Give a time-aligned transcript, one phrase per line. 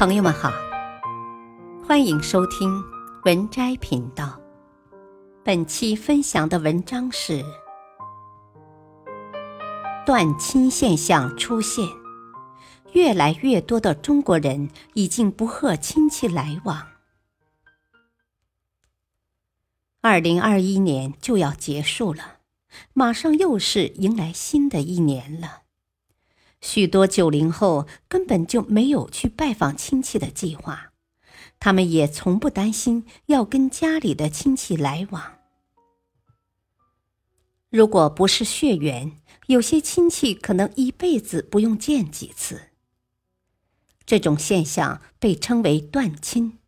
[0.00, 0.50] 朋友们好，
[1.86, 2.82] 欢迎收听
[3.26, 4.40] 文摘频道。
[5.44, 7.44] 本期分享的文章是：
[10.06, 11.86] 断亲现象出现，
[12.92, 16.86] 越来越多的中国人已经不和亲戚来往。
[20.00, 22.38] 二零二一年就要结束了，
[22.94, 25.64] 马上又是迎来新的一年了。
[26.60, 30.92] 许多九零后根本就没有去拜访亲戚的计划，
[31.58, 35.38] 他们也从不担心要跟家里的亲戚来往。
[37.70, 42.62] 如果不是血缘，有些亲戚可能一辈子不用见几次。
[44.04, 46.58] 这种现象被称为断亲，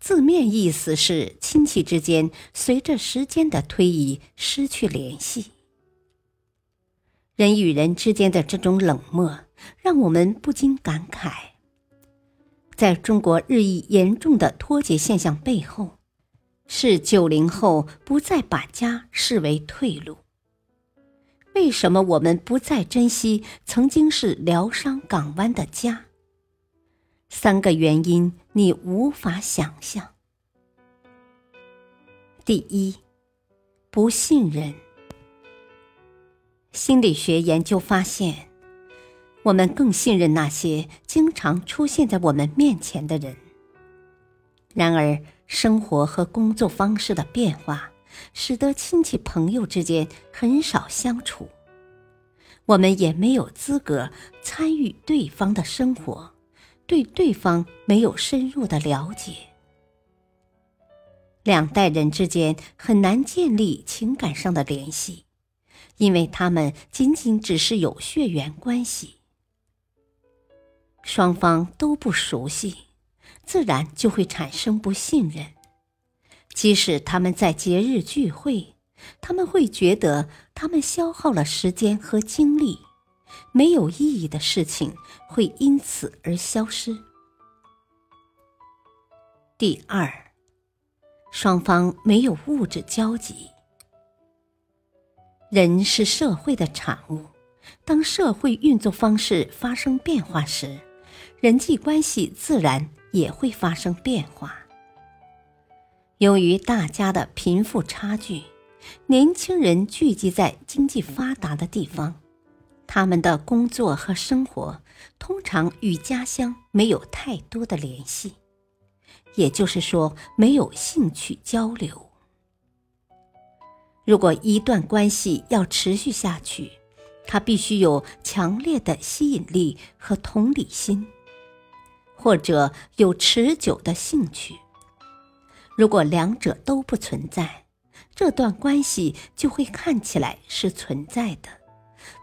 [0.00, 5.52] 字面意思是亲戚之间随着时间的推移失去联系。
[7.40, 9.40] 人与人之间的这种冷漠，
[9.78, 11.32] 让我们不禁感慨：
[12.76, 15.96] 在中国日益严重的脱节现象背后，
[16.66, 20.18] 是九零后不再把家视为退路。
[21.54, 26.04] 为什么我们不再珍惜曾经是疗伤港湾的家？
[27.30, 30.06] 三个原因你无法想象。
[32.44, 32.94] 第一，
[33.90, 34.74] 不信任。
[36.80, 38.48] 心理学研究发现，
[39.42, 43.36] 我们更信任那些经常出现在我们面前的人。
[44.72, 47.90] 然而，生活和工作方式的变化，
[48.32, 51.50] 使得亲戚朋友之间很少相处，
[52.64, 54.08] 我们也没有资格
[54.40, 56.32] 参与对方的生活，
[56.86, 59.34] 对对方没有深入的了解。
[61.44, 65.26] 两代人之间很难建立情感上的联系。
[65.96, 69.16] 因为他们仅仅只是有血缘关系，
[71.02, 72.76] 双方都不熟悉，
[73.44, 75.46] 自然就会产生不信任。
[76.54, 78.74] 即使他们在节日聚会，
[79.20, 82.78] 他们会觉得他们消耗了时间和精力，
[83.52, 84.94] 没有意义的事情
[85.28, 86.96] 会因此而消失。
[89.56, 90.32] 第二，
[91.30, 93.48] 双方没有物质交集。
[95.50, 97.26] 人是社会的产物，
[97.84, 100.78] 当社会运作方式发生变化时，
[101.40, 104.54] 人际关系自然也会发生变化。
[106.18, 108.44] 由于大家的贫富差距，
[109.06, 112.14] 年轻人聚集在经济发达的地方，
[112.86, 114.80] 他们的工作和生活
[115.18, 118.34] 通常与家乡没有太多的联系，
[119.34, 122.09] 也就是说，没有兴趣交流。
[124.04, 126.72] 如果一段关系要持续下去，
[127.26, 131.06] 它必须有强烈的吸引力和同理心，
[132.16, 134.56] 或者有持久的兴趣。
[135.76, 137.66] 如果两者都不存在，
[138.14, 141.48] 这段关系就会看起来是存在的，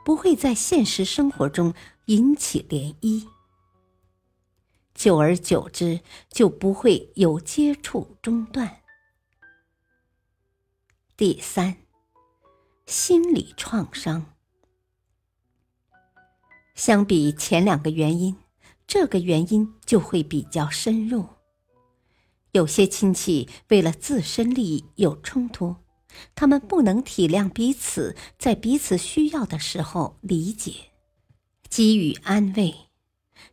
[0.04, 1.74] 不会在现实生活中
[2.06, 3.26] 引起涟漪。
[4.94, 8.82] 久而久之，就不会有接触中断。
[11.18, 11.78] 第三，
[12.86, 14.36] 心理创伤。
[16.76, 18.38] 相比前两个原因，
[18.86, 21.28] 这个原因就会比较深入。
[22.52, 25.78] 有些亲戚为了自身利益有冲突，
[26.36, 30.92] 他们不能体谅彼此在彼此需要的时候理解、
[31.68, 32.76] 给予安慰，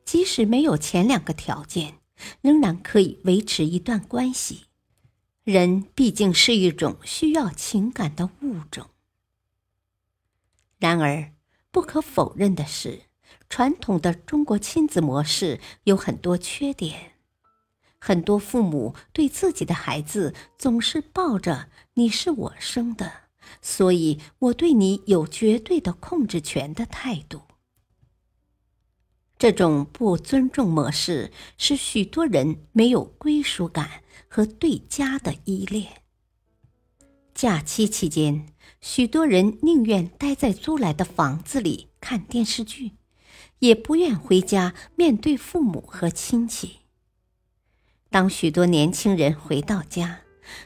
[0.05, 1.95] 即使没有前两个条件，
[2.43, 4.65] 仍然可以维持一段关系。
[5.45, 8.89] 人毕竟是一种需要情感的物种。
[10.79, 11.33] 然而，
[11.71, 13.03] 不可否认的是，
[13.51, 17.13] 传统的中国亲子模式有很多缺点。
[17.99, 23.13] 很多父母对自己的孩子总是抱着“你是我生的，
[23.61, 27.43] 所以我对你有绝对的控制权”的态度。
[29.37, 34.04] 这种不尊重模式，使许多人没有归属感。
[34.35, 36.03] 和对家的依恋。
[37.37, 38.49] 假期期间，
[38.81, 42.95] 许多人宁愿待在租来的房子里看电视剧，
[43.61, 46.81] 也不愿回家面对父母和亲戚。
[48.11, 50.23] 当许多年轻人回到家，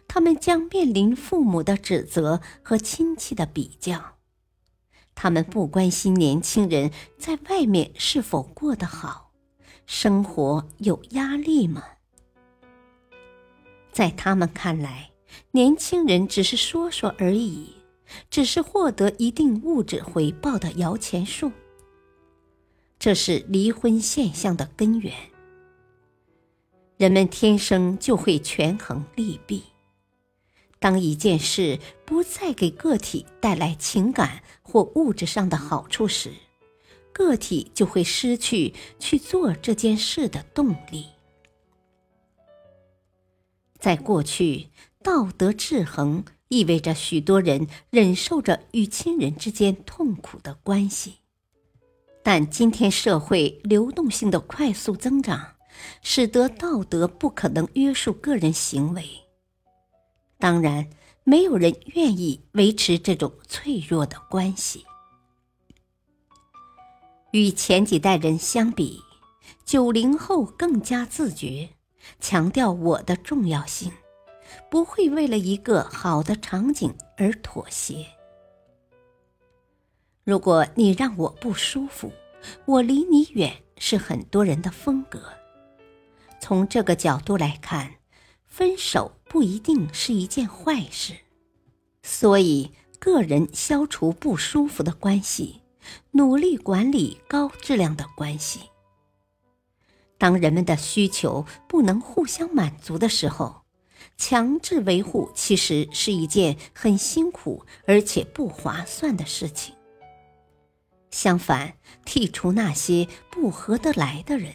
[0.07, 4.17] 他们将面临父母的指责和亲戚的比较。
[5.15, 9.35] 他们不关心年轻人在外面是否过得好，
[9.85, 11.85] 生活有压力吗？
[13.99, 15.11] 在他们看来，
[15.51, 17.71] 年轻人只是说说而已，
[18.31, 21.51] 只是获得一定物质回报的摇钱树。
[23.01, 25.13] 这是离婚现象的根源。
[26.97, 29.65] 人们天生就会权衡利弊。
[30.79, 36.31] 当一件事不再给个体带来情感或物质上的好处时，
[37.13, 41.07] 个体就会失去去做这件事的动力。
[43.89, 44.69] 在过去，
[45.03, 51.21] 道德制衡意味着许多人忍受着与亲人之间痛苦的关系，
[52.23, 55.55] 但今天社会流动性的快速增长，
[56.03, 59.09] 使得道德不可能约束个人行为。
[60.39, 60.91] 当然，
[61.25, 64.85] 没有人愿意维持这种脆弱的关系。
[67.33, 69.01] 与前几代人相比，
[69.65, 71.71] 九零后更加自觉，
[72.21, 73.93] 强调我的重要性，
[74.71, 78.07] 不会为了一个好的场景而妥协。
[80.25, 82.13] 如果你让我不舒服，
[82.67, 85.23] 我离你远是很多人的风格。
[86.41, 87.95] 从这个角度来看，
[88.47, 91.15] 分手不一定是一件坏事。
[92.03, 95.63] 所以，个人消除不舒服的关系。
[96.11, 98.61] 努力管理高质量的关系。
[100.19, 103.63] 当人们的需求不能互相满足的时候，
[104.17, 109.75] 强制维护其实是一件很辛苦而且不划算的事情。
[111.11, 111.75] 相反，
[112.05, 114.55] 剔除那些不合得来的人，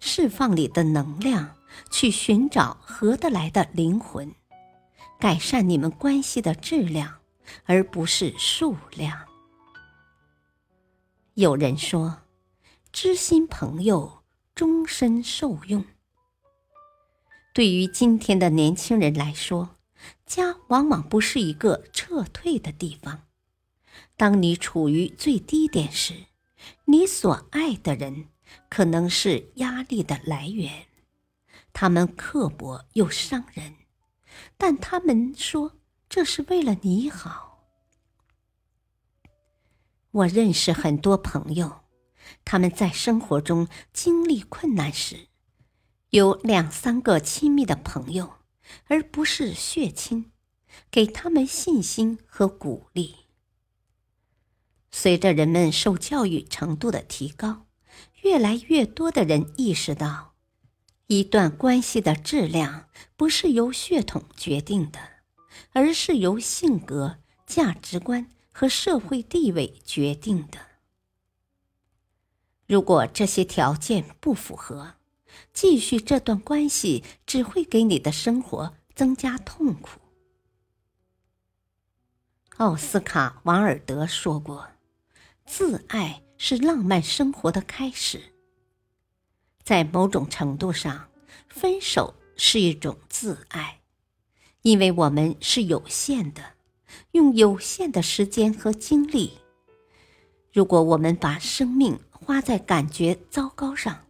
[0.00, 1.54] 释放你的能量，
[1.90, 4.34] 去寻找合得来的灵魂，
[5.18, 7.18] 改善你们关系的质量，
[7.66, 9.16] 而不是数量。
[11.34, 12.22] 有人说，
[12.90, 14.19] 知心朋友
[14.60, 15.86] 终身受用。
[17.54, 19.76] 对于今天的年轻人来说，
[20.26, 23.22] 家往往不是一个撤退的地方。
[24.18, 26.26] 当你处于最低点时，
[26.84, 28.28] 你所爱的人
[28.68, 30.88] 可能是压力的来源。
[31.72, 33.76] 他们刻薄又伤人，
[34.58, 37.64] 但他们说这是为了你好。
[40.10, 41.80] 我认识很多朋友，
[42.44, 45.28] 他们在生活中经历困难时，
[46.10, 48.34] 有两三个亲密的朋友，
[48.86, 50.30] 而不是血亲，
[50.90, 53.16] 给他们信心和鼓励。
[54.90, 57.66] 随着人们受教育程度的提高，
[58.22, 60.34] 越来越多的人意识到，
[61.06, 64.98] 一段关系的质量不是由血统决定的，
[65.72, 68.28] 而是由性格、价值观。
[68.52, 70.69] 和社会地位决定的。
[72.70, 74.94] 如果这些条件不符合，
[75.52, 79.98] 继续这段关系只会给你的生活增加痛苦。
[82.58, 84.68] 奥斯卡·王尔德说过
[85.44, 88.22] ：“自爱是浪漫生活的开始。”
[89.64, 91.08] 在某种程度上，
[91.48, 93.80] 分手是一种自爱，
[94.62, 96.52] 因为我们是有限的。
[97.10, 99.38] 用有限的时间和精力，
[100.52, 104.06] 如果我们把生命花在感觉糟糕上，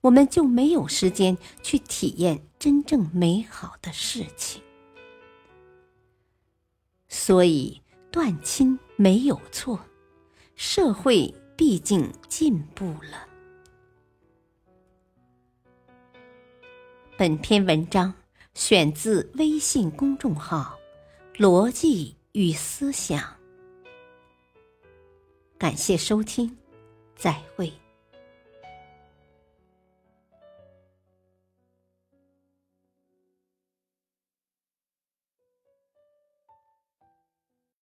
[0.00, 4.62] 我们就没有时间去体验真正美好的事情。
[7.08, 9.78] 所以，断亲没有错，
[10.54, 13.28] 社会毕竟进步了。
[17.16, 18.12] 本篇文章
[18.54, 20.78] 选自微信公众号。
[21.38, 23.36] 逻辑与思想，
[25.58, 26.58] 感谢收听，
[27.22, 27.81] 再会。